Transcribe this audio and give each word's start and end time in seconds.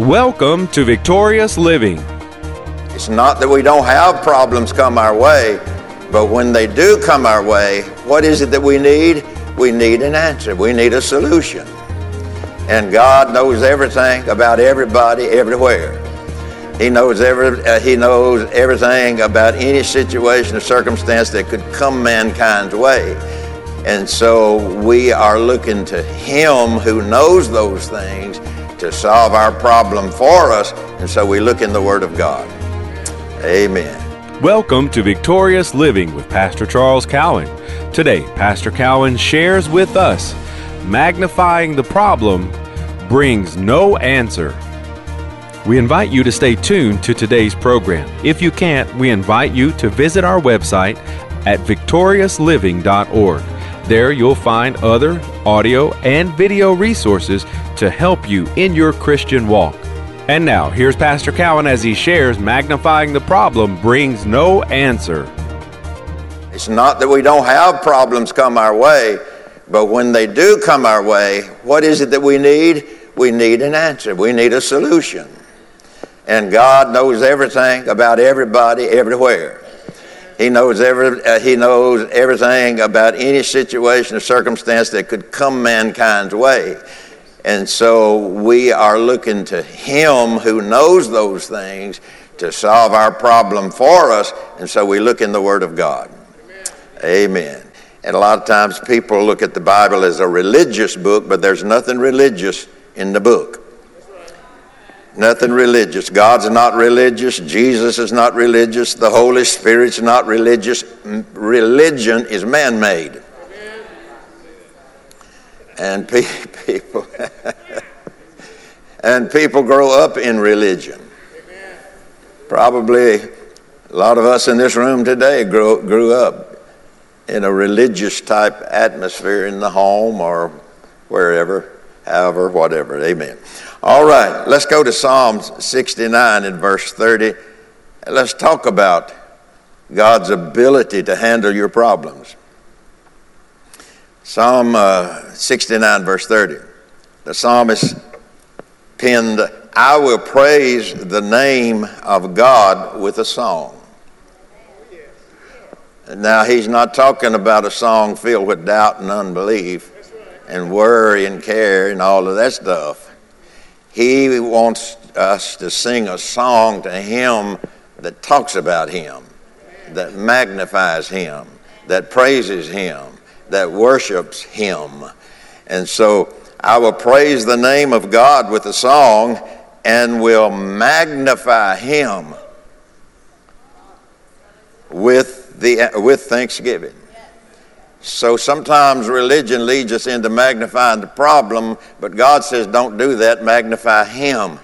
Welcome 0.00 0.68
to 0.68 0.84
Victorious 0.84 1.56
Living. 1.56 1.98
It's 2.90 3.08
not 3.08 3.40
that 3.40 3.48
we 3.48 3.62
don't 3.62 3.86
have 3.86 4.22
problems 4.22 4.70
come 4.70 4.98
our 4.98 5.16
way, 5.16 5.58
but 6.12 6.26
when 6.26 6.52
they 6.52 6.66
do 6.66 7.00
come 7.02 7.24
our 7.24 7.42
way, 7.42 7.80
what 8.04 8.22
is 8.22 8.42
it 8.42 8.50
that 8.50 8.60
we 8.60 8.76
need? 8.76 9.24
We 9.56 9.72
need 9.72 10.02
an 10.02 10.14
answer. 10.14 10.54
We 10.54 10.74
need 10.74 10.92
a 10.92 11.00
solution. 11.00 11.66
And 12.68 12.92
God 12.92 13.32
knows 13.32 13.62
everything 13.62 14.28
about 14.28 14.60
everybody 14.60 15.24
everywhere. 15.24 15.94
He 16.76 16.90
knows 16.90 17.22
every 17.22 17.64
uh, 17.64 17.80
he 17.80 17.96
knows 17.96 18.50
everything 18.50 19.22
about 19.22 19.54
any 19.54 19.82
situation 19.82 20.56
or 20.58 20.60
circumstance 20.60 21.30
that 21.30 21.46
could 21.46 21.64
come 21.72 22.02
mankind's 22.02 22.74
way. 22.74 23.16
And 23.86 24.06
so 24.06 24.78
we 24.78 25.10
are 25.10 25.40
looking 25.40 25.86
to 25.86 26.02
him 26.02 26.80
who 26.80 27.00
knows 27.00 27.50
those 27.50 27.88
things 27.88 28.40
to 28.78 28.92
solve 28.92 29.32
our 29.32 29.52
problem 29.52 30.10
for 30.10 30.52
us. 30.52 30.72
And 31.00 31.08
so 31.08 31.24
we 31.24 31.40
look 31.40 31.62
in 31.62 31.72
the 31.72 31.80
word 31.80 32.02
of 32.02 32.16
God. 32.16 32.46
Amen. 33.42 34.02
Welcome 34.42 34.90
to 34.90 35.02
Victorious 35.02 35.74
Living 35.74 36.14
with 36.14 36.28
Pastor 36.28 36.66
Charles 36.66 37.06
Cowan. 37.06 37.48
Today, 37.92 38.22
Pastor 38.34 38.70
Cowan 38.70 39.16
shares 39.16 39.68
with 39.68 39.96
us 39.96 40.34
magnifying 40.84 41.74
the 41.74 41.82
problem 41.82 42.50
brings 43.08 43.56
no 43.56 43.96
answer. 43.96 44.54
We 45.66 45.78
invite 45.78 46.10
you 46.10 46.22
to 46.22 46.30
stay 46.30 46.54
tuned 46.54 47.02
to 47.02 47.14
today's 47.14 47.54
program. 47.54 48.08
If 48.24 48.40
you 48.42 48.50
can't, 48.50 48.92
we 48.96 49.10
invite 49.10 49.52
you 49.52 49.72
to 49.72 49.88
visit 49.88 50.22
our 50.22 50.40
website 50.40 50.96
at 51.46 51.58
victoriousliving.org. 51.60 53.42
There 53.86 54.10
you'll 54.10 54.34
find 54.34 54.76
other 54.78 55.20
audio 55.44 55.94
and 55.98 56.32
video 56.34 56.72
resources 56.72 57.46
to 57.76 57.88
help 57.88 58.28
you 58.28 58.48
in 58.56 58.74
your 58.74 58.92
Christian 58.92 59.46
walk. 59.46 59.76
And 60.26 60.44
now, 60.44 60.70
here's 60.70 60.96
Pastor 60.96 61.30
Cowan 61.30 61.68
as 61.68 61.84
he 61.84 61.94
shares 61.94 62.36
magnifying 62.36 63.12
the 63.12 63.20
problem 63.20 63.80
brings 63.80 64.26
no 64.26 64.64
answer. 64.64 65.32
It's 66.50 66.68
not 66.68 66.98
that 66.98 67.06
we 67.06 67.22
don't 67.22 67.44
have 67.44 67.80
problems 67.80 68.32
come 68.32 68.58
our 68.58 68.76
way, 68.76 69.18
but 69.68 69.86
when 69.86 70.10
they 70.10 70.26
do 70.26 70.60
come 70.64 70.84
our 70.84 71.04
way, 71.04 71.42
what 71.62 71.84
is 71.84 72.00
it 72.00 72.10
that 72.10 72.22
we 72.22 72.38
need? 72.38 72.88
We 73.14 73.30
need 73.30 73.62
an 73.62 73.76
answer. 73.76 74.16
We 74.16 74.32
need 74.32 74.52
a 74.52 74.60
solution. 74.60 75.28
And 76.26 76.50
God 76.50 76.92
knows 76.92 77.22
everything 77.22 77.86
about 77.86 78.18
everybody 78.18 78.86
everywhere. 78.86 79.62
He 80.38 80.50
knows 80.50 80.80
every 80.80 81.22
uh, 81.24 81.40
he 81.40 81.56
knows 81.56 82.08
everything 82.10 82.80
about 82.80 83.14
any 83.14 83.42
situation 83.42 84.16
or 84.16 84.20
circumstance 84.20 84.90
that 84.90 85.08
could 85.08 85.32
come 85.32 85.62
mankind's 85.62 86.34
way. 86.34 86.76
And 87.44 87.68
so 87.68 88.26
we 88.26 88.72
are 88.72 88.98
looking 88.98 89.44
to 89.46 89.62
him 89.62 90.38
who 90.38 90.60
knows 90.60 91.08
those 91.08 91.48
things 91.48 92.00
to 92.38 92.52
solve 92.52 92.92
our 92.92 93.12
problem 93.12 93.70
for 93.70 94.12
us. 94.12 94.32
And 94.58 94.68
so 94.68 94.84
we 94.84 95.00
look 95.00 95.20
in 95.20 95.32
the 95.32 95.40
Word 95.40 95.62
of 95.62 95.76
God. 95.76 96.10
Amen. 96.44 96.66
Amen. 97.04 97.62
And 98.04 98.14
a 98.14 98.18
lot 98.18 98.38
of 98.38 98.46
times 98.46 98.78
people 98.80 99.24
look 99.24 99.42
at 99.42 99.54
the 99.54 99.60
Bible 99.60 100.04
as 100.04 100.20
a 100.20 100.28
religious 100.28 100.96
book, 100.96 101.28
but 101.28 101.40
there's 101.40 101.64
nothing 101.64 101.98
religious 101.98 102.66
in 102.94 103.12
the 103.12 103.20
book. 103.20 103.65
Nothing 105.16 105.50
religious. 105.50 106.10
God's 106.10 106.50
not 106.50 106.74
religious. 106.74 107.38
Jesus 107.38 107.98
is 107.98 108.12
not 108.12 108.34
religious. 108.34 108.94
The 108.94 109.08
Holy 109.10 109.44
Spirit's 109.44 110.00
not 110.00 110.26
religious. 110.26 110.84
Religion 111.04 112.26
is 112.26 112.44
man 112.44 112.78
made. 112.78 113.22
And 115.78 116.08
pe- 116.08 116.22
people 116.66 117.06
and 119.06 119.30
people 119.30 119.62
grow 119.62 119.90
up 119.90 120.16
in 120.16 120.38
religion. 120.40 121.00
Probably 122.48 123.14
a 123.14 123.28
lot 123.90 124.18
of 124.18 124.24
us 124.24 124.48
in 124.48 124.56
this 124.56 124.74
room 124.74 125.04
today 125.04 125.44
grew, 125.44 125.80
grew 125.82 126.12
up 126.12 126.56
in 127.28 127.44
a 127.44 127.52
religious 127.52 128.20
type 128.20 128.60
atmosphere 128.68 129.46
in 129.46 129.60
the 129.60 129.70
home 129.70 130.20
or 130.20 130.48
wherever, 131.08 131.78
however, 132.04 132.50
whatever. 132.50 133.00
Amen. 133.02 133.38
All 133.82 134.06
right, 134.06 134.48
let's 134.48 134.64
go 134.64 134.82
to 134.82 134.92
Psalms 134.92 135.52
69 135.64 136.44
and 136.44 136.56
verse 136.56 136.92
30. 136.92 137.34
Let's 138.06 138.32
talk 138.32 138.66
about 138.66 139.12
God's 139.94 140.30
ability 140.30 141.02
to 141.04 141.14
handle 141.14 141.54
your 141.54 141.68
problems. 141.68 142.36
Psalm 144.22 144.74
uh, 144.74 145.30
69, 145.32 146.04
verse 146.04 146.26
30. 146.26 146.56
The 147.24 147.34
psalmist 147.34 147.96
penned, 148.98 149.40
I 149.74 149.98
will 149.98 150.18
praise 150.18 150.94
the 150.94 151.20
name 151.20 151.84
of 152.02 152.34
God 152.34 153.00
with 153.00 153.18
a 153.18 153.24
song. 153.24 153.80
Now, 156.14 156.44
he's 156.44 156.66
not 156.66 156.94
talking 156.94 157.34
about 157.34 157.64
a 157.64 157.70
song 157.70 158.16
filled 158.16 158.46
with 158.46 158.64
doubt 158.64 159.00
and 159.00 159.10
unbelief 159.10 159.92
and 160.48 160.70
worry 160.70 161.26
and 161.26 161.42
care 161.42 161.90
and 161.90 162.00
all 162.00 162.26
of 162.26 162.36
that 162.36 162.52
stuff. 162.52 163.15
He 163.96 164.38
wants 164.38 164.96
us 165.16 165.56
to 165.56 165.70
sing 165.70 166.06
a 166.06 166.18
song 166.18 166.82
to 166.82 166.92
Him 166.92 167.58
that 167.98 168.22
talks 168.22 168.54
about 168.54 168.90
Him, 168.90 169.24
that 169.88 170.14
magnifies 170.14 171.08
Him, 171.08 171.46
that 171.88 172.10
praises 172.10 172.68
Him 172.68 173.16
that 173.50 173.70
worships 173.70 174.42
him. 174.42 175.04
And 175.66 175.88
so 175.88 176.34
I 176.60 176.78
will 176.78 176.92
praise 176.92 177.44
the 177.44 177.56
name 177.56 177.92
of 177.92 178.10
God 178.10 178.50
with 178.50 178.66
a 178.66 178.72
song 178.72 179.38
and 179.84 180.20
will 180.20 180.50
magnify 180.50 181.76
him 181.76 182.34
with, 184.90 185.58
the, 185.60 185.90
with 185.94 186.22
thanksgiving. 186.22 186.94
So 188.06 188.36
sometimes 188.36 189.08
religion 189.08 189.66
leads 189.66 189.90
us 189.90 190.06
into 190.06 190.28
magnifying 190.28 191.00
the 191.00 191.08
problem, 191.08 191.76
but 191.98 192.14
God 192.14 192.44
says, 192.44 192.68
don't 192.68 192.96
do 192.96 193.16
that, 193.16 193.42
magnify 193.42 194.04
Him. 194.04 194.60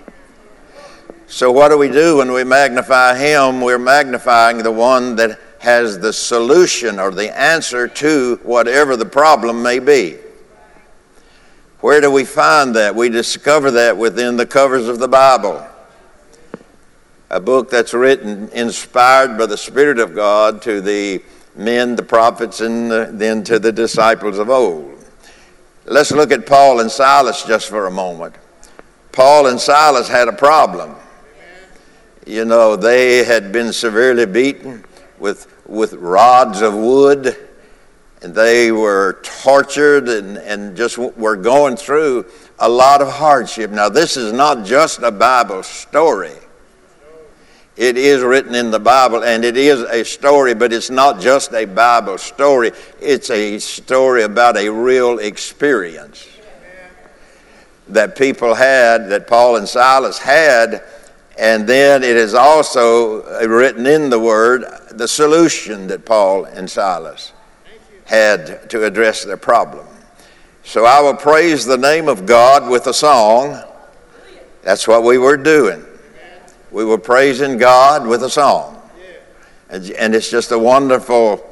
So, 1.26 1.50
what 1.50 1.70
do 1.70 1.76
we 1.76 1.88
do 1.88 2.18
when 2.18 2.30
we 2.30 2.44
magnify 2.44 3.18
Him? 3.18 3.60
We're 3.60 3.80
magnifying 3.80 4.58
the 4.58 4.70
one 4.70 5.16
that 5.16 5.40
has 5.58 5.98
the 5.98 6.12
solution 6.12 7.00
or 7.00 7.10
the 7.10 7.36
answer 7.36 7.88
to 7.88 8.38
whatever 8.44 8.96
the 8.96 9.06
problem 9.06 9.60
may 9.60 9.80
be. 9.80 10.18
Where 11.80 12.00
do 12.00 12.12
we 12.12 12.24
find 12.24 12.76
that? 12.76 12.94
We 12.94 13.08
discover 13.08 13.72
that 13.72 13.96
within 13.96 14.36
the 14.36 14.46
covers 14.46 14.86
of 14.86 15.00
the 15.00 15.08
Bible. 15.08 15.66
A 17.28 17.40
book 17.40 17.70
that's 17.70 17.92
written, 17.92 18.50
inspired 18.50 19.36
by 19.36 19.46
the 19.46 19.56
Spirit 19.56 19.98
of 19.98 20.14
God 20.14 20.62
to 20.62 20.80
the 20.80 21.24
men, 21.54 21.96
the 21.96 22.02
prophets, 22.02 22.60
and 22.60 22.90
then 22.90 23.44
to 23.44 23.58
the 23.58 23.72
disciples 23.72 24.38
of 24.38 24.50
old. 24.50 24.98
Let's 25.84 26.12
look 26.12 26.30
at 26.30 26.46
Paul 26.46 26.80
and 26.80 26.90
Silas 26.90 27.44
just 27.44 27.68
for 27.68 27.86
a 27.86 27.90
moment. 27.90 28.34
Paul 29.10 29.48
and 29.48 29.60
Silas 29.60 30.08
had 30.08 30.28
a 30.28 30.32
problem. 30.32 30.94
You 32.26 32.44
know, 32.44 32.76
they 32.76 33.24
had 33.24 33.52
been 33.52 33.72
severely 33.72 34.26
beaten 34.26 34.84
with 35.18 35.48
with 35.66 35.94
rods 35.94 36.60
of 36.60 36.74
wood, 36.74 37.36
and 38.20 38.34
they 38.34 38.70
were 38.72 39.20
tortured 39.22 40.08
and, 40.08 40.36
and 40.38 40.76
just 40.76 40.98
were 40.98 41.36
going 41.36 41.76
through 41.76 42.26
a 42.58 42.68
lot 42.68 43.00
of 43.00 43.10
hardship. 43.10 43.70
Now, 43.70 43.88
this 43.88 44.16
is 44.16 44.32
not 44.32 44.64
just 44.64 45.00
a 45.02 45.10
Bible 45.10 45.62
story. 45.62 46.34
It 47.82 47.98
is 47.98 48.22
written 48.22 48.54
in 48.54 48.70
the 48.70 48.78
Bible, 48.78 49.24
and 49.24 49.44
it 49.44 49.56
is 49.56 49.80
a 49.80 50.04
story, 50.04 50.54
but 50.54 50.72
it's 50.72 50.88
not 50.88 51.20
just 51.20 51.52
a 51.52 51.64
Bible 51.64 52.16
story. 52.16 52.70
It's 53.00 53.28
a 53.28 53.58
story 53.58 54.22
about 54.22 54.56
a 54.56 54.68
real 54.68 55.18
experience 55.18 56.28
that 57.88 58.14
people 58.16 58.54
had, 58.54 59.08
that 59.08 59.26
Paul 59.26 59.56
and 59.56 59.68
Silas 59.68 60.18
had, 60.18 60.84
and 61.36 61.66
then 61.66 62.04
it 62.04 62.14
is 62.14 62.34
also 62.34 63.22
uh, 63.22 63.48
written 63.48 63.84
in 63.88 64.10
the 64.10 64.20
Word 64.20 64.64
the 64.92 65.08
solution 65.08 65.88
that 65.88 66.04
Paul 66.04 66.44
and 66.44 66.70
Silas 66.70 67.32
had 68.04 68.70
to 68.70 68.84
address 68.84 69.24
their 69.24 69.36
problem. 69.36 69.88
So 70.62 70.84
I 70.84 71.00
will 71.00 71.16
praise 71.16 71.64
the 71.64 71.78
name 71.78 72.06
of 72.06 72.26
God 72.26 72.70
with 72.70 72.86
a 72.86 72.94
song. 72.94 73.60
That's 74.62 74.86
what 74.86 75.02
we 75.02 75.18
were 75.18 75.36
doing. 75.36 75.84
We 76.72 76.86
were 76.86 76.98
praising 76.98 77.58
God 77.58 78.06
with 78.06 78.22
a 78.22 78.30
song. 78.30 78.78
And, 79.68 80.14
it's 80.14 80.30
just 80.30 80.50
a 80.52 80.58
wonderful 80.58 81.48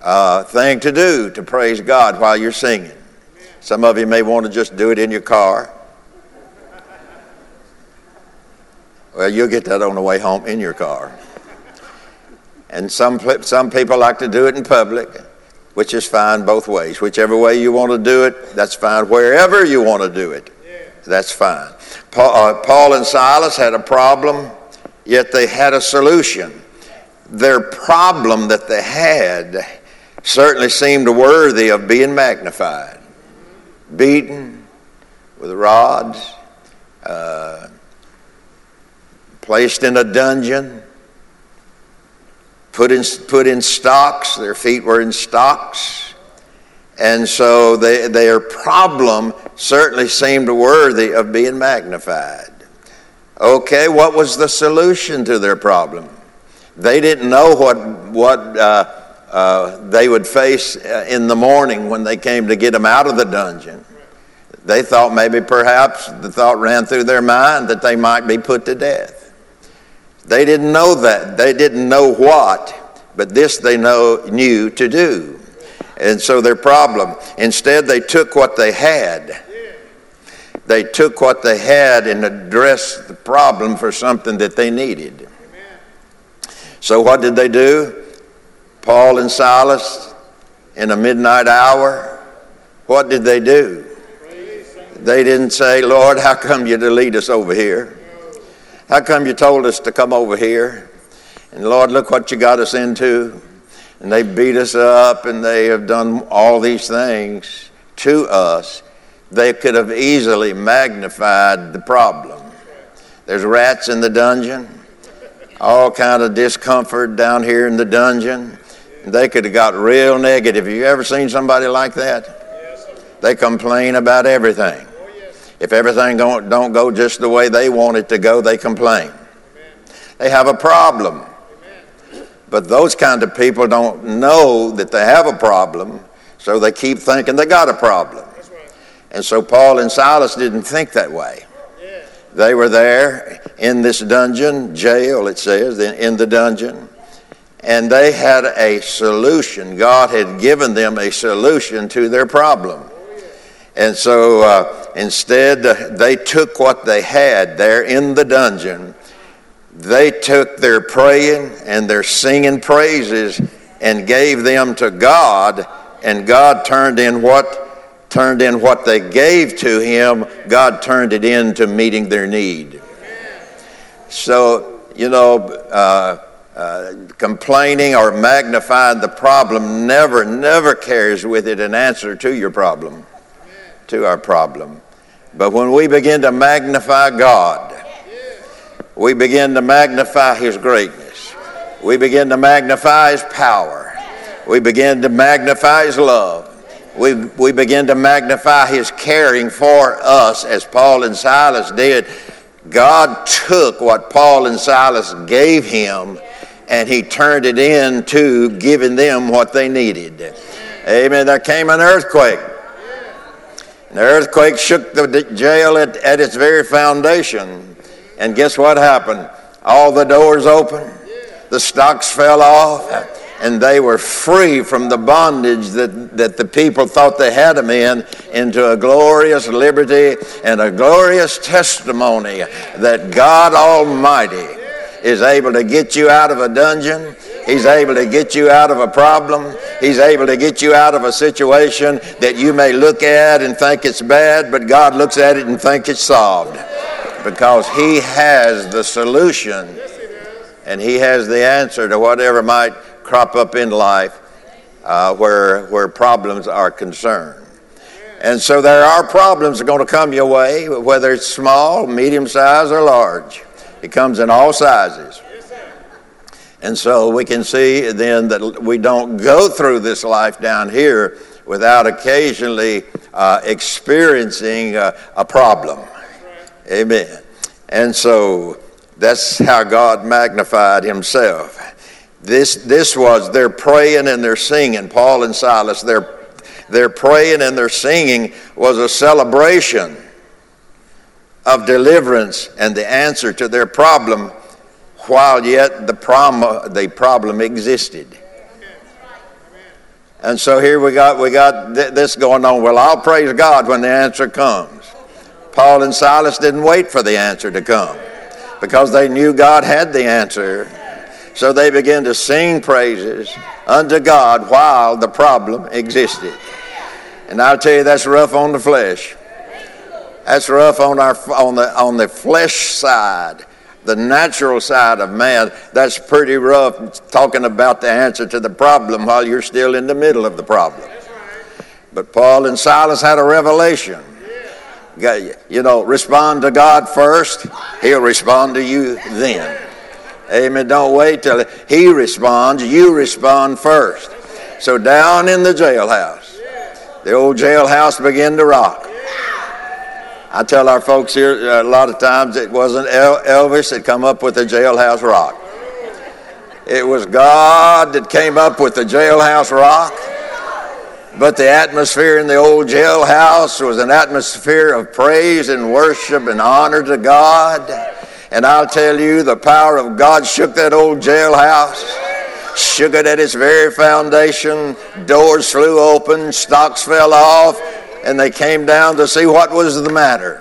uh, 0.00 0.44
thing 0.44 0.78
to 0.80 0.92
do 0.92 1.30
to 1.30 1.42
praise 1.42 1.80
God 1.80 2.20
while 2.20 2.36
you're 2.36 2.52
singing. 2.52 2.92
Some 3.60 3.82
of 3.82 3.98
you 3.98 4.06
may 4.06 4.22
want 4.22 4.46
to 4.46 4.52
just 4.52 4.76
do 4.76 4.90
it 4.90 4.98
in 4.98 5.10
your 5.10 5.20
car. 5.20 5.72
Well, 9.16 9.28
you'll 9.28 9.48
get 9.48 9.64
that 9.64 9.82
on 9.82 9.94
the 9.94 10.02
way 10.02 10.18
home 10.20 10.46
in 10.46 10.60
your 10.60 10.74
car. 10.74 11.16
And 12.70 12.90
some, 12.90 13.18
some 13.42 13.70
people 13.70 13.98
like 13.98 14.18
to 14.18 14.28
do 14.28 14.46
it 14.46 14.56
in 14.56 14.62
public, 14.62 15.08
which 15.74 15.94
is 15.94 16.06
fine 16.06 16.44
both 16.44 16.68
ways. 16.68 17.00
Whichever 17.00 17.36
way 17.36 17.60
you 17.60 17.72
want 17.72 17.90
to 17.92 17.98
do 17.98 18.24
it, 18.24 18.54
that's 18.54 18.74
fine. 18.74 19.08
Wherever 19.08 19.64
you 19.64 19.82
want 19.82 20.02
to 20.02 20.08
do 20.08 20.32
it, 20.32 20.52
that's 21.06 21.32
fine. 21.32 21.72
Paul, 22.10 22.34
uh, 22.34 22.54
Paul 22.62 22.94
and 22.94 23.06
Silas 23.06 23.56
had 23.56 23.74
a 23.74 23.78
problem, 23.78 24.50
yet 25.04 25.32
they 25.32 25.46
had 25.46 25.72
a 25.72 25.80
solution. 25.80 26.62
Their 27.30 27.60
problem 27.60 28.48
that 28.48 28.68
they 28.68 28.82
had 28.82 29.66
certainly 30.22 30.68
seemed 30.68 31.08
worthy 31.08 31.70
of 31.70 31.88
being 31.88 32.14
magnified. 32.14 33.00
Beaten 33.94 34.66
with 35.38 35.52
rods, 35.52 36.34
uh, 37.04 37.68
placed 39.40 39.84
in 39.84 39.96
a 39.96 40.04
dungeon, 40.04 40.82
put 42.72 42.90
in, 42.90 43.04
put 43.28 43.46
in 43.46 43.62
stocks, 43.62 44.36
their 44.36 44.54
feet 44.54 44.82
were 44.82 45.00
in 45.00 45.12
stocks. 45.12 46.14
And 46.98 47.28
so 47.28 47.76
they, 47.76 48.08
their 48.08 48.40
problem 48.40 49.34
certainly 49.54 50.08
seemed 50.08 50.48
worthy 50.48 51.12
of 51.12 51.32
being 51.32 51.58
magnified. 51.58 52.52
Okay, 53.38 53.88
what 53.88 54.14
was 54.14 54.36
the 54.36 54.48
solution 54.48 55.24
to 55.26 55.38
their 55.38 55.56
problem? 55.56 56.08
They 56.76 57.00
didn't 57.00 57.28
know 57.28 57.54
what, 57.54 57.76
what 58.08 58.40
uh, 58.56 59.06
uh, 59.30 59.88
they 59.88 60.08
would 60.08 60.26
face 60.26 60.76
uh, 60.76 61.06
in 61.08 61.26
the 61.26 61.36
morning 61.36 61.90
when 61.90 62.04
they 62.04 62.16
came 62.16 62.48
to 62.48 62.56
get 62.56 62.72
them 62.72 62.86
out 62.86 63.06
of 63.06 63.16
the 63.16 63.24
dungeon. 63.24 63.84
They 64.64 64.82
thought 64.82 65.14
maybe 65.14 65.40
perhaps 65.40 66.06
the 66.06 66.30
thought 66.30 66.58
ran 66.58 66.86
through 66.86 67.04
their 67.04 67.22
mind 67.22 67.68
that 67.68 67.82
they 67.82 67.94
might 67.94 68.22
be 68.22 68.38
put 68.38 68.64
to 68.66 68.74
death. 68.74 69.32
They 70.24 70.44
didn't 70.44 70.72
know 70.72 70.94
that. 70.96 71.36
They 71.36 71.52
didn't 71.52 71.88
know 71.88 72.12
what, 72.12 72.74
but 73.14 73.34
this 73.34 73.58
they 73.58 73.76
know, 73.76 74.24
knew 74.30 74.70
to 74.70 74.88
do. 74.88 75.35
And 75.98 76.20
so 76.20 76.40
their 76.40 76.56
problem, 76.56 77.16
instead, 77.38 77.86
they 77.86 78.00
took 78.00 78.36
what 78.36 78.56
they 78.56 78.72
had. 78.72 79.42
They 80.66 80.82
took 80.82 81.20
what 81.20 81.42
they 81.42 81.58
had 81.58 82.06
and 82.06 82.24
addressed 82.24 83.08
the 83.08 83.14
problem 83.14 83.76
for 83.76 83.92
something 83.92 84.36
that 84.38 84.56
they 84.56 84.70
needed. 84.70 85.28
So, 86.80 87.00
what 87.00 87.20
did 87.20 87.36
they 87.36 87.48
do? 87.48 88.04
Paul 88.82 89.18
and 89.18 89.30
Silas, 89.30 90.14
in 90.76 90.90
a 90.90 90.96
midnight 90.96 91.48
hour, 91.48 92.24
what 92.86 93.08
did 93.08 93.24
they 93.24 93.40
do? 93.40 93.84
They 94.96 95.24
didn't 95.24 95.50
say, 95.50 95.82
Lord, 95.82 96.18
how 96.18 96.34
come 96.34 96.66
you 96.66 96.76
to 96.76 96.90
lead 96.90 97.16
us 97.16 97.28
over 97.28 97.54
here? 97.54 97.98
How 98.88 99.00
come 99.00 99.26
you 99.26 99.34
told 99.34 99.66
us 99.66 99.80
to 99.80 99.92
come 99.92 100.12
over 100.12 100.36
here? 100.36 100.90
And 101.52 101.68
Lord, 101.68 101.90
look 101.90 102.10
what 102.10 102.30
you 102.30 102.36
got 102.36 102.60
us 102.60 102.74
into 102.74 103.40
and 104.00 104.12
they 104.12 104.22
beat 104.22 104.56
us 104.56 104.74
up 104.74 105.24
and 105.24 105.44
they 105.44 105.66
have 105.66 105.86
done 105.86 106.26
all 106.30 106.60
these 106.60 106.88
things 106.88 107.70
to 107.96 108.26
us, 108.26 108.82
they 109.30 109.52
could 109.52 109.74
have 109.74 109.90
easily 109.90 110.52
magnified 110.52 111.72
the 111.72 111.80
problem. 111.80 112.42
There's 113.24 113.44
rats 113.44 113.88
in 113.88 114.00
the 114.00 114.10
dungeon, 114.10 114.68
all 115.60 115.90
kind 115.90 116.22
of 116.22 116.34
discomfort 116.34 117.16
down 117.16 117.42
here 117.42 117.66
in 117.66 117.76
the 117.76 117.84
dungeon. 117.84 118.58
They 119.04 119.28
could 119.28 119.44
have 119.44 119.54
got 119.54 119.74
real 119.74 120.18
negative. 120.18 120.66
Have 120.66 120.74
you 120.74 120.84
ever 120.84 121.02
seen 121.02 121.28
somebody 121.28 121.66
like 121.66 121.94
that? 121.94 123.20
They 123.20 123.34
complain 123.34 123.96
about 123.96 124.26
everything. 124.26 124.86
If 125.58 125.72
everything 125.72 126.16
don't, 126.16 126.48
don't 126.48 126.72
go 126.72 126.90
just 126.90 127.20
the 127.20 127.28
way 127.28 127.48
they 127.48 127.68
want 127.68 127.96
it 127.96 128.08
to 128.10 128.18
go, 128.18 128.40
they 128.40 128.58
complain. 128.58 129.10
They 130.18 130.30
have 130.30 130.46
a 130.46 130.54
problem. 130.54 131.24
But 132.48 132.68
those 132.68 132.94
kind 132.94 133.22
of 133.22 133.34
people 133.34 133.66
don't 133.66 134.04
know 134.04 134.70
that 134.72 134.90
they 134.90 135.04
have 135.04 135.26
a 135.26 135.36
problem, 135.36 136.00
so 136.38 136.58
they 136.58 136.72
keep 136.72 136.98
thinking 136.98 137.36
they 137.36 137.46
got 137.46 137.68
a 137.68 137.74
problem. 137.74 138.24
Right. 138.24 138.72
And 139.10 139.24
so 139.24 139.42
Paul 139.42 139.80
and 139.80 139.90
Silas 139.90 140.36
didn't 140.36 140.62
think 140.62 140.92
that 140.92 141.10
way. 141.10 141.44
Yeah. 141.82 142.04
They 142.34 142.54
were 142.54 142.68
there 142.68 143.42
in 143.58 143.82
this 143.82 143.98
dungeon, 144.00 144.76
jail, 144.76 145.26
it 145.26 145.38
says, 145.38 145.78
in 145.80 146.16
the 146.16 146.26
dungeon, 146.26 146.88
and 147.60 147.90
they 147.90 148.12
had 148.12 148.44
a 148.44 148.80
solution. 148.80 149.76
God 149.76 150.10
had 150.10 150.40
given 150.40 150.72
them 150.72 150.98
a 150.98 151.10
solution 151.10 151.88
to 151.90 152.08
their 152.08 152.26
problem. 152.26 152.80
Oh, 152.84 153.24
and 153.74 153.96
so 153.96 154.42
uh, 154.42 154.92
instead, 154.94 155.66
uh, 155.66 155.88
they 155.96 156.14
took 156.14 156.60
what 156.60 156.84
they 156.84 157.02
had 157.02 157.58
there 157.58 157.82
in 157.82 158.14
the 158.14 158.24
dungeon 158.24 158.94
they 159.76 160.10
took 160.10 160.56
their 160.56 160.80
praying 160.80 161.52
and 161.64 161.88
their 161.88 162.02
singing 162.02 162.60
praises 162.60 163.40
and 163.80 164.06
gave 164.06 164.42
them 164.42 164.74
to 164.76 164.90
God, 164.90 165.66
and 166.02 166.26
God 166.26 166.64
turned 166.64 166.98
in 166.98 167.22
what 167.22 167.66
turned 168.08 168.40
in 168.40 168.60
what 168.60 168.84
they 168.84 169.00
gave 169.10 169.56
to 169.58 169.80
him, 169.80 170.24
God 170.48 170.80
turned 170.80 171.12
it 171.12 171.24
into 171.24 171.66
meeting 171.66 172.08
their 172.08 172.26
need. 172.26 172.80
So, 174.08 174.80
you 174.94 175.08
know, 175.08 175.38
uh, 175.38 176.24
uh, 176.54 176.94
complaining 177.18 177.94
or 177.94 178.12
magnifying 178.12 179.00
the 179.00 179.08
problem 179.08 179.86
never, 179.86 180.24
never 180.24 180.74
carries 180.74 181.26
with 181.26 181.46
it 181.46 181.60
an 181.60 181.74
answer 181.74 182.16
to 182.16 182.34
your 182.34 182.50
problem, 182.50 183.04
to 183.88 184.06
our 184.06 184.16
problem. 184.16 184.80
But 185.34 185.50
when 185.50 185.72
we 185.72 185.86
begin 185.86 186.22
to 186.22 186.32
magnify 186.32 187.10
God, 187.18 187.75
we 188.96 189.14
begin 189.14 189.54
to 189.54 189.62
magnify 189.62 190.34
His 190.36 190.56
greatness. 190.56 191.34
We 191.82 191.96
begin 191.96 192.30
to 192.30 192.36
magnify 192.36 193.12
His 193.12 193.22
power. 193.32 193.94
We 194.48 194.58
begin 194.60 195.02
to 195.02 195.08
magnify 195.08 195.86
His 195.86 195.98
love. 195.98 196.52
We, 196.96 197.14
we 197.14 197.52
begin 197.52 197.86
to 197.88 197.94
magnify 197.94 198.66
His 198.66 198.90
caring 198.90 199.50
for 199.50 199.98
us 200.02 200.44
as 200.44 200.64
Paul 200.64 201.04
and 201.04 201.14
Silas 201.14 201.70
did. 201.70 202.06
God 202.70 203.26
took 203.26 203.80
what 203.80 204.10
Paul 204.10 204.46
and 204.46 204.58
Silas 204.58 205.14
gave 205.26 205.64
him 205.64 206.18
and 206.68 206.88
he 206.88 207.02
turned 207.02 207.46
it 207.46 207.58
into 207.58 208.50
giving 208.58 208.96
them 208.96 209.28
what 209.28 209.52
they 209.52 209.68
needed. 209.68 210.34
Amen. 210.86 211.26
There 211.26 211.38
came 211.38 211.70
an 211.70 211.80
earthquake. 211.80 212.40
The 213.92 214.00
earthquake 214.00 214.58
shook 214.58 214.92
the 214.92 215.22
jail 215.34 215.78
at, 215.78 215.96
at 215.98 216.20
its 216.20 216.36
very 216.36 216.64
foundation. 216.64 217.75
And 218.18 218.34
guess 218.34 218.56
what 218.56 218.76
happened? 218.76 219.28
All 219.62 219.92
the 219.92 220.04
doors 220.04 220.46
opened, 220.46 220.92
the 221.50 221.60
stocks 221.60 222.10
fell 222.10 222.40
off, 222.40 222.90
and 223.40 223.60
they 223.60 223.80
were 223.80 223.98
free 223.98 224.62
from 224.62 224.88
the 224.88 224.96
bondage 224.96 225.68
that, 225.70 226.16
that 226.16 226.36
the 226.36 226.44
people 226.44 226.86
thought 226.86 227.18
they 227.18 227.32
had 227.32 227.54
them 227.54 227.70
in 227.70 228.04
into 228.32 228.70
a 228.72 228.76
glorious 228.76 229.48
liberty 229.48 230.16
and 230.44 230.60
a 230.60 230.70
glorious 230.70 231.38
testimony 231.38 232.44
that 232.78 233.10
God 233.10 233.52
Almighty 233.54 234.56
is 235.02 235.20
able 235.20 235.52
to 235.52 235.62
get 235.62 235.94
you 235.94 236.08
out 236.08 236.30
of 236.30 236.38
a 236.38 236.48
dungeon. 236.48 237.14
He's 237.44 237.66
able 237.66 237.94
to 237.94 238.06
get 238.06 238.34
you 238.34 238.50
out 238.50 238.70
of 238.70 238.80
a 238.80 238.88
problem. 238.88 239.54
He's 239.80 239.98
able 239.98 240.26
to 240.26 240.36
get 240.36 240.62
you 240.62 240.74
out 240.74 240.94
of 240.94 241.04
a 241.04 241.12
situation 241.12 242.00
that 242.20 242.36
you 242.36 242.52
may 242.52 242.72
look 242.72 243.02
at 243.02 243.42
and 243.42 243.56
think 243.56 243.84
it's 243.84 244.02
bad, 244.02 244.50
but 244.50 244.66
God 244.66 244.94
looks 244.94 245.18
at 245.18 245.36
it 245.36 245.46
and 245.46 245.60
think 245.60 245.88
it's 245.88 246.00
solved 246.00 246.58
because 247.26 247.68
He 247.70 248.00
has 248.00 248.70
the 248.70 248.84
solution 248.84 249.76
and 250.64 250.80
He 250.80 250.94
has 250.94 251.26
the 251.26 251.44
answer 251.44 251.88
to 251.88 251.98
whatever 251.98 252.40
might 252.40 252.72
crop 253.02 253.34
up 253.34 253.56
in 253.56 253.70
life 253.70 254.20
uh, 254.84 255.12
where, 255.14 255.66
where 255.66 255.88
problems 255.88 256.46
are 256.46 256.70
concerned. 256.70 257.44
And 258.20 258.40
so 258.40 258.62
there 258.62 258.84
are 258.84 259.06
problems 259.06 259.58
that 259.58 259.64
are 259.64 259.66
going 259.66 259.84
to 259.84 259.90
come 259.90 260.12
your 260.12 260.26
way, 260.26 260.68
whether 260.68 261.12
it's 261.12 261.26
small, 261.26 261.86
medium 261.86 262.28
size, 262.28 262.70
or 262.70 262.80
large. 262.80 263.42
It 263.82 263.90
comes 263.90 264.20
in 264.20 264.30
all 264.30 264.52
sizes. 264.52 265.20
And 266.62 266.78
so 266.78 267.10
we 267.10 267.24
can 267.24 267.42
see 267.42 267.90
then 267.90 268.28
that 268.28 268.62
we 268.62 268.78
don't 268.78 269.16
go 269.16 269.48
through 269.48 269.80
this 269.80 270.04
life 270.04 270.40
down 270.40 270.70
here 270.70 271.18
without 271.44 271.86
occasionally 271.86 272.84
uh, 273.12 273.40
experiencing 273.44 274.76
uh, 274.76 274.96
a 275.16 275.24
problem. 275.24 275.80
Amen. 276.70 277.22
And 277.68 277.94
so 277.94 278.58
that's 278.96 279.38
how 279.38 279.64
God 279.64 280.04
magnified 280.04 280.84
himself. 280.84 281.74
This, 282.22 282.56
this 282.56 282.96
was 282.96 283.30
their 283.30 283.48
praying 283.48 284.08
and 284.08 284.22
their 284.22 284.36
singing, 284.36 284.88
Paul 284.88 285.22
and 285.22 285.34
Silas, 285.34 285.82
their, 285.82 286.26
their 286.68 286.88
praying 286.88 287.42
and 287.42 287.56
their 287.56 287.68
singing 287.68 288.32
was 288.56 288.78
a 288.78 288.88
celebration 288.88 289.96
of 291.44 291.66
deliverance 291.66 292.48
and 292.58 292.74
the 292.74 292.90
answer 292.90 293.32
to 293.32 293.46
their 293.46 293.66
problem 293.66 294.30
while 295.06 295.44
yet 295.44 295.86
the, 295.86 295.94
prom- 295.94 296.72
the 296.72 296.92
problem 296.94 297.40
existed. 297.40 298.18
And 300.22 300.40
so 300.40 300.58
here 300.58 300.80
we 300.80 300.92
got, 300.92 301.20
we 301.20 301.30
got 301.30 301.74
th- 301.74 301.92
this 301.92 302.16
going 302.16 302.44
on. 302.44 302.62
Well, 302.62 302.78
I'll 302.78 303.00
praise 303.00 303.32
God 303.34 303.68
when 303.68 303.82
the 303.82 303.88
answer 303.88 304.28
comes. 304.28 304.75
Paul 305.56 305.84
and 305.84 305.94
Silas 305.94 306.36
didn't 306.36 306.62
wait 306.62 306.90
for 306.90 307.02
the 307.02 307.16
answer 307.16 307.50
to 307.50 307.62
come 307.62 307.96
because 308.60 308.92
they 308.92 309.08
knew 309.08 309.32
God 309.32 309.64
had 309.64 309.90
the 309.90 310.04
answer. 310.04 310.68
So 311.34 311.54
they 311.54 311.70
began 311.70 312.04
to 312.04 312.14
sing 312.14 312.60
praises 312.60 313.34
unto 313.66 313.98
God 313.98 314.50
while 314.50 314.98
the 314.98 315.08
problem 315.08 315.66
existed. 315.72 316.34
And 317.30 317.40
I'll 317.40 317.56
tell 317.56 317.72
you, 317.72 317.84
that's 317.84 318.06
rough 318.06 318.34
on 318.34 318.52
the 318.52 318.58
flesh. 318.58 319.16
That's 320.26 320.50
rough 320.50 320.78
on, 320.78 321.00
our, 321.00 321.16
on, 321.32 321.54
the, 321.54 321.74
on 321.74 321.96
the 321.96 322.08
flesh 322.08 322.54
side, 322.54 323.46
the 323.86 323.96
natural 323.96 324.60
side 324.60 325.00
of 325.00 325.10
man. 325.10 325.52
That's 325.72 325.98
pretty 325.98 326.34
rough 326.34 327.08
talking 327.10 327.46
about 327.46 327.80
the 327.80 327.90
answer 327.90 328.26
to 328.26 328.40
the 328.40 328.50
problem 328.50 329.06
while 329.06 329.26
you're 329.26 329.40
still 329.40 329.74
in 329.74 329.86
the 329.86 329.94
middle 329.94 330.26
of 330.26 330.36
the 330.36 330.42
problem. 330.42 330.86
But 331.94 332.12
Paul 332.12 332.44
and 332.44 332.58
Silas 332.58 333.00
had 333.00 333.18
a 333.18 333.24
revelation. 333.24 334.04
You 334.98 335.62
know, 335.62 335.82
respond 335.82 336.42
to 336.42 336.50
God 336.50 336.88
first, 336.88 337.46
He'll 337.82 338.00
respond 338.00 338.54
to 338.54 338.64
you 338.64 338.94
then. 338.94 339.62
Amen. 340.32 340.66
Don't 340.68 340.96
wait 340.96 341.22
till 341.22 341.44
He 341.68 341.88
responds, 341.92 342.62
you 342.62 342.94
respond 342.94 343.58
first. 343.58 344.10
So 344.58 344.78
down 344.78 345.28
in 345.28 345.42
the 345.42 345.52
jailhouse, 345.52 346.38
the 347.04 347.12
old 347.12 347.36
jailhouse 347.36 348.02
began 348.02 348.36
to 348.38 348.44
rock. 348.44 348.88
I 350.32 350.42
tell 350.42 350.68
our 350.68 350.80
folks 350.80 351.14
here 351.14 351.50
uh, 351.50 351.62
a 351.62 351.64
lot 351.64 351.88
of 351.88 351.98
times 351.98 352.36
it 352.36 352.50
wasn't 352.50 352.88
Elvis 352.88 353.70
that 353.70 353.84
come 353.84 354.04
up 354.04 354.22
with 354.22 354.34
the 354.34 354.44
jailhouse 354.44 355.02
rock. 355.02 355.34
It 356.66 356.86
was 356.86 357.06
God 357.06 357.92
that 357.92 358.10
came 358.10 358.36
up 358.36 358.58
with 358.58 358.74
the 358.74 358.82
jailhouse 358.82 359.50
rock. 359.50 359.94
But 361.18 361.38
the 361.38 361.48
atmosphere 361.48 362.18
in 362.18 362.26
the 362.26 362.36
old 362.36 362.66
jailhouse 362.66 363.66
was 363.66 363.78
an 363.78 363.90
atmosphere 363.90 364.74
of 364.74 364.92
praise 364.92 365.48
and 365.48 365.72
worship 365.72 366.26
and 366.26 366.42
honor 366.42 366.82
to 366.82 366.98
God. 366.98 367.70
And 368.30 368.44
I'll 368.44 368.66
tell 368.66 369.00
you, 369.00 369.22
the 369.22 369.36
power 369.36 369.78
of 369.78 369.96
God 369.96 370.26
shook 370.26 370.54
that 370.56 370.74
old 370.74 370.98
jailhouse, 370.98 371.86
shook 372.54 372.92
it 372.92 373.06
at 373.06 373.18
its 373.18 373.32
very 373.32 373.72
foundation. 373.72 374.76
Doors 375.06 375.50
flew 375.50 375.80
open, 375.80 376.34
stocks 376.34 376.82
fell 376.82 377.14
off, 377.14 377.58
and 378.04 378.20
they 378.20 378.30
came 378.30 378.66
down 378.66 378.96
to 378.96 379.08
see 379.08 379.24
what 379.24 379.50
was 379.50 379.82
the 379.82 379.90
matter. 379.90 380.38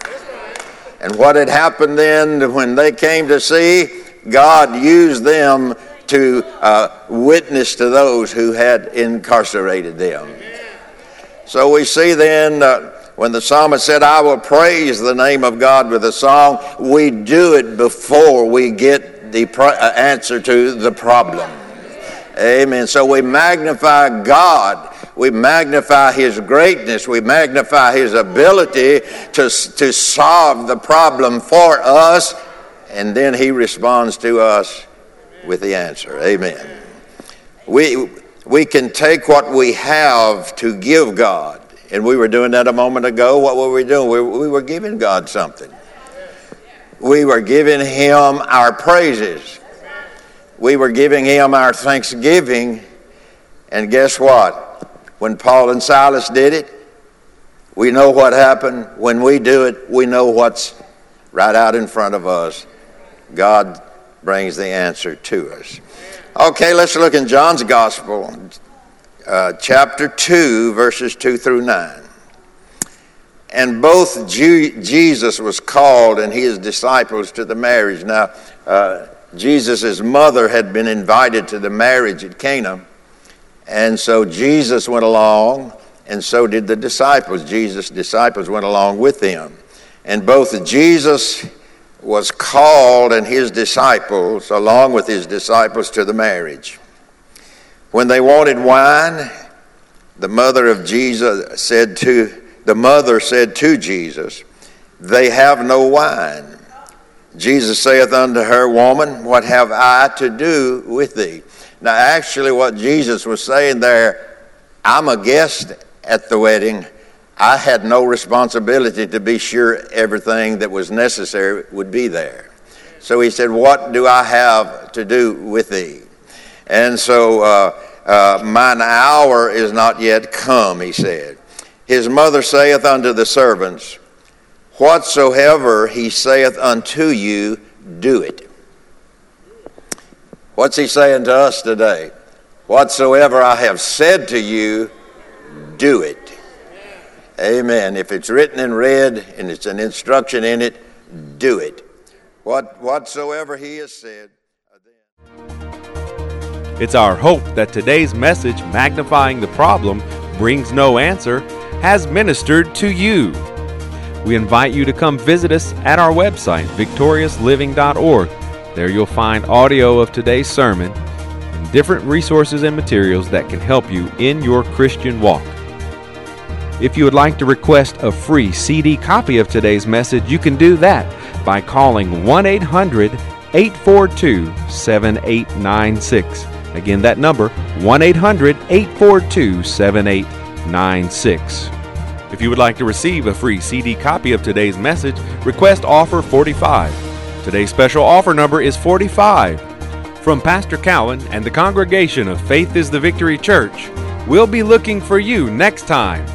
And 0.99 1.15
what 1.15 1.37
had 1.37 1.47
happened 1.47 1.97
then 1.97 2.53
when 2.53 2.75
they 2.75 2.91
came 2.91 3.29
to 3.29 3.39
see, 3.39 4.03
God 4.27 4.75
used 4.83 5.23
them 5.23 5.73
to 6.07 6.43
uh, 6.59 6.99
witness 7.07 7.75
to 7.75 7.89
those 7.89 8.33
who 8.33 8.51
had 8.51 8.87
incarcerated 8.87 9.97
them. 9.97 10.27
So 11.45 11.71
we 11.71 11.85
see 11.85 12.13
then 12.13 12.63
uh, 12.63 12.91
when 13.15 13.31
the 13.31 13.41
psalmist 13.41 13.85
said, 13.85 14.03
I 14.03 14.21
will 14.21 14.39
praise 14.39 14.99
the 14.99 15.15
name 15.15 15.43
of 15.43 15.59
God 15.59 15.89
with 15.89 16.03
a 16.05 16.11
song, 16.11 16.59
we 16.79 17.11
do 17.11 17.55
it 17.55 17.77
before 17.77 18.49
we 18.49 18.71
get 18.71 19.31
the 19.31 19.45
pro- 19.45 19.67
uh, 19.67 19.93
answer 19.95 20.39
to 20.39 20.73
the 20.73 20.91
problem. 20.91 21.49
Amen. 22.37 22.87
So 22.87 23.05
we 23.05 23.21
magnify 23.21 24.23
God 24.23 24.93
we 25.15 25.31
magnify 25.31 26.11
his 26.11 26.39
greatness. 26.41 27.07
We 27.07 27.21
magnify 27.21 27.95
his 27.95 28.13
ability 28.13 28.99
to, 29.33 29.49
to 29.49 29.93
solve 29.93 30.67
the 30.67 30.77
problem 30.77 31.39
for 31.39 31.81
us. 31.81 32.35
And 32.89 33.15
then 33.15 33.33
he 33.33 33.51
responds 33.51 34.17
to 34.19 34.41
us 34.41 34.85
with 35.45 35.61
the 35.61 35.75
answer. 35.75 36.19
Amen. 36.21 36.81
We, 37.65 38.09
we 38.45 38.63
can 38.65 38.91
take 38.91 39.27
what 39.27 39.51
we 39.51 39.73
have 39.73 40.55
to 40.57 40.75
give 40.79 41.15
God. 41.15 41.61
And 41.91 42.03
we 42.05 42.15
were 42.15 42.27
doing 42.27 42.51
that 42.51 42.67
a 42.67 42.73
moment 42.73 43.05
ago. 43.05 43.39
What 43.39 43.57
were 43.57 43.71
we 43.71 43.83
doing? 43.83 44.09
We, 44.09 44.21
we 44.21 44.47
were 44.47 44.61
giving 44.61 44.97
God 44.97 45.27
something. 45.29 45.71
We 46.99 47.25
were 47.25 47.41
giving 47.41 47.79
him 47.79 48.39
our 48.47 48.71
praises. 48.71 49.59
We 50.57 50.75
were 50.75 50.91
giving 50.91 51.25
him 51.25 51.53
our 51.53 51.73
thanksgiving. 51.73 52.81
And 53.69 53.91
guess 53.91 54.19
what? 54.19 54.63
When 55.19 55.37
Paul 55.37 55.71
and 55.71 55.81
Silas 55.81 56.29
did 56.29 56.53
it, 56.53 56.71
we 57.75 57.91
know 57.91 58.11
what 58.11 58.33
happened. 58.33 58.87
When 58.97 59.21
we 59.21 59.39
do 59.39 59.65
it, 59.65 59.89
we 59.89 60.05
know 60.05 60.29
what's 60.29 60.81
right 61.31 61.55
out 61.55 61.75
in 61.75 61.87
front 61.87 62.15
of 62.15 62.25
us. 62.25 62.65
God 63.33 63.81
brings 64.23 64.55
the 64.55 64.67
answer 64.67 65.15
to 65.15 65.51
us. 65.53 65.79
Okay, 66.37 66.73
let's 66.73 66.97
look 66.97 67.13
in 67.13 67.29
John's 67.29 67.63
Gospel, 67.63 68.29
uh, 69.25 69.53
chapter 69.53 70.09
2, 70.09 70.73
verses 70.73 71.15
2 71.15 71.37
through 71.37 71.61
9. 71.61 72.03
And 73.51 73.81
both 73.81 74.27
Jew, 74.27 74.81
Jesus 74.81 75.39
was 75.39 75.61
called 75.61 76.19
and 76.19 76.33
his 76.33 76.57
disciples 76.57 77.31
to 77.31 77.45
the 77.45 77.55
marriage. 77.55 78.03
Now, 78.03 78.33
uh, 78.67 79.07
Jesus' 79.37 80.01
mother 80.01 80.49
had 80.49 80.73
been 80.73 80.87
invited 80.87 81.47
to 81.47 81.59
the 81.59 81.69
marriage 81.69 82.25
at 82.25 82.37
Cana. 82.37 82.85
And 83.65 83.97
so 83.97 84.25
Jesus 84.25 84.89
went 84.89 85.05
along, 85.05 85.71
and 86.05 86.21
so 86.21 86.47
did 86.47 86.67
the 86.67 86.75
disciples. 86.75 87.45
Jesus' 87.45 87.89
disciples 87.89 88.49
went 88.49 88.65
along 88.65 88.99
with 88.99 89.21
him. 89.21 89.57
And 90.03 90.25
both 90.25 90.65
Jesus 90.65 91.47
was 92.05 92.29
called 92.29 93.11
and 93.11 93.25
his 93.25 93.49
disciples, 93.49 94.51
along 94.51 94.93
with 94.93 95.07
his 95.07 95.25
disciples, 95.25 95.89
to 95.91 96.05
the 96.05 96.13
marriage. 96.13 96.79
When 97.91 98.07
they 98.07 98.21
wanted 98.21 98.59
wine, 98.59 99.31
the 100.17 100.27
mother 100.27 100.67
of 100.67 100.85
Jesus 100.85 101.61
said 101.61 101.97
to 101.97 102.43
the 102.65 102.75
mother 102.75 103.19
said 103.19 103.55
to 103.57 103.77
Jesus, 103.77 104.43
They 104.99 105.29
have 105.29 105.65
no 105.65 105.87
wine. 105.87 106.57
Jesus 107.37 107.79
saith 107.79 108.11
unto 108.13 108.41
her, 108.41 108.67
Woman, 108.67 109.23
what 109.23 109.43
have 109.43 109.71
I 109.71 110.09
to 110.17 110.29
do 110.29 110.83
with 110.87 111.15
thee? 111.15 111.43
Now, 111.81 111.95
actually, 111.95 112.51
what 112.51 112.75
Jesus 112.75 113.25
was 113.25 113.43
saying 113.43 113.79
there, 113.79 114.37
I'm 114.83 115.07
a 115.09 115.17
guest 115.17 115.73
at 116.03 116.29
the 116.29 116.39
wedding. 116.39 116.85
I 117.37 117.57
had 117.57 117.83
no 117.83 118.03
responsibility 118.05 119.07
to 119.07 119.19
be 119.19 119.37
sure 119.37 119.85
everything 119.91 120.59
that 120.59 120.71
was 120.71 120.89
necessary 120.89 121.65
would 121.71 121.91
be 121.91 122.07
there. 122.07 122.51
So 122.99 123.19
he 123.19 123.29
said, 123.29 123.49
What 123.51 123.91
do 123.91 124.07
I 124.07 124.23
have 124.23 124.91
to 124.93 125.03
do 125.03 125.33
with 125.33 125.69
thee? 125.69 126.01
And 126.67 126.97
so, 126.99 127.41
uh, 127.43 127.81
uh, 128.05 128.41
mine 128.43 128.81
hour 128.81 129.49
is 129.49 129.71
not 129.71 129.99
yet 129.99 130.31
come, 130.31 130.79
he 130.79 130.91
said. 130.91 131.37
His 131.85 132.07
mother 132.07 132.41
saith 132.41 132.85
unto 132.85 133.13
the 133.13 133.25
servants, 133.25 133.95
Whatsoever 134.77 135.87
he 135.87 136.09
saith 136.09 136.57
unto 136.57 137.07
you, 137.07 137.59
do 137.99 138.21
it. 138.21 138.49
What's 140.55 140.75
he 140.75 140.87
saying 140.87 141.25
to 141.25 141.33
us 141.33 141.61
today? 141.61 142.11
Whatsoever 142.67 143.41
I 143.41 143.55
have 143.55 143.79
said 143.81 144.27
to 144.29 144.39
you, 144.39 144.89
do 145.77 146.01
it. 146.01 146.34
Amen. 147.39 147.97
If 147.97 148.11
it's 148.11 148.29
written 148.29 148.59
in 148.59 148.73
red 148.73 149.17
and 149.37 149.51
it's 149.51 149.65
an 149.65 149.79
instruction 149.79 150.43
in 150.43 150.61
it, 150.61 150.81
do 151.39 151.59
it. 151.59 151.83
What, 152.43 152.81
whatsoever 152.81 153.57
he 153.57 153.77
has 153.77 153.93
said. 153.93 154.29
Uh, 154.73 154.77
it's 156.79 156.95
our 156.95 157.15
hope 157.15 157.43
that 157.55 157.73
today's 157.73 158.13
message, 158.13 158.61
Magnifying 158.73 159.39
the 159.39 159.47
Problem, 159.47 160.01
Brings 160.37 160.71
No 160.71 160.97
Answer, 160.97 161.39
has 161.81 162.07
ministered 162.07 162.73
to 162.75 162.91
you. 162.91 163.31
We 164.25 164.35
invite 164.35 164.73
you 164.73 164.85
to 164.85 164.93
come 164.93 165.19
visit 165.19 165.51
us 165.51 165.73
at 165.85 165.99
our 165.99 166.11
website, 166.11 166.65
victoriousliving.org 166.75 168.29
there 168.75 168.89
you'll 168.89 169.05
find 169.05 169.45
audio 169.45 169.99
of 169.99 170.11
today's 170.11 170.49
sermon 170.49 170.91
and 170.91 171.71
different 171.71 172.03
resources 172.03 172.63
and 172.63 172.75
materials 172.75 173.29
that 173.29 173.49
can 173.49 173.61
help 173.61 173.89
you 173.89 174.09
in 174.19 174.43
your 174.43 174.65
Christian 174.65 175.21
walk. 175.21 175.41
If 176.81 176.97
you 176.97 177.05
would 177.05 177.13
like 177.13 177.37
to 177.37 177.45
request 177.45 177.95
a 178.01 178.11
free 178.11 178.51
CD 178.51 178.97
copy 178.97 179.37
of 179.37 179.47
today's 179.47 179.87
message, 179.87 180.29
you 180.29 180.37
can 180.37 180.57
do 180.57 180.75
that 180.77 181.05
by 181.45 181.61
calling 181.61 182.25
1 182.25 182.45
800 182.45 183.13
842 183.53 184.53
7896. 184.67 186.45
Again, 186.73 187.01
that 187.01 187.17
number 187.17 187.47
1 187.79 188.01
800 188.01 188.57
842 188.69 189.63
7896. 189.63 191.69
If 192.33 192.41
you 192.41 192.49
would 192.49 192.59
like 192.59 192.75
to 192.77 192.83
receive 192.83 193.27
a 193.27 193.33
free 193.33 193.61
CD 193.61 193.95
copy 193.95 194.33
of 194.33 194.43
today's 194.43 194.77
message, 194.77 195.17
request 195.45 195.85
offer 195.85 196.21
45. 196.21 196.93
Today's 197.45 197.69
special 197.69 198.03
offer 198.03 198.33
number 198.33 198.61
is 198.61 198.75
45. 198.75 199.61
From 200.21 200.41
Pastor 200.41 200.75
Cowan 200.75 201.25
and 201.27 201.45
the 201.45 201.51
congregation 201.51 202.27
of 202.27 202.45
Faith 202.45 202.75
is 202.75 202.91
the 202.91 202.99
Victory 202.99 203.37
Church, 203.37 203.89
we'll 204.27 204.45
be 204.45 204.61
looking 204.61 204.99
for 204.99 205.19
you 205.19 205.49
next 205.49 205.87
time 205.87 206.34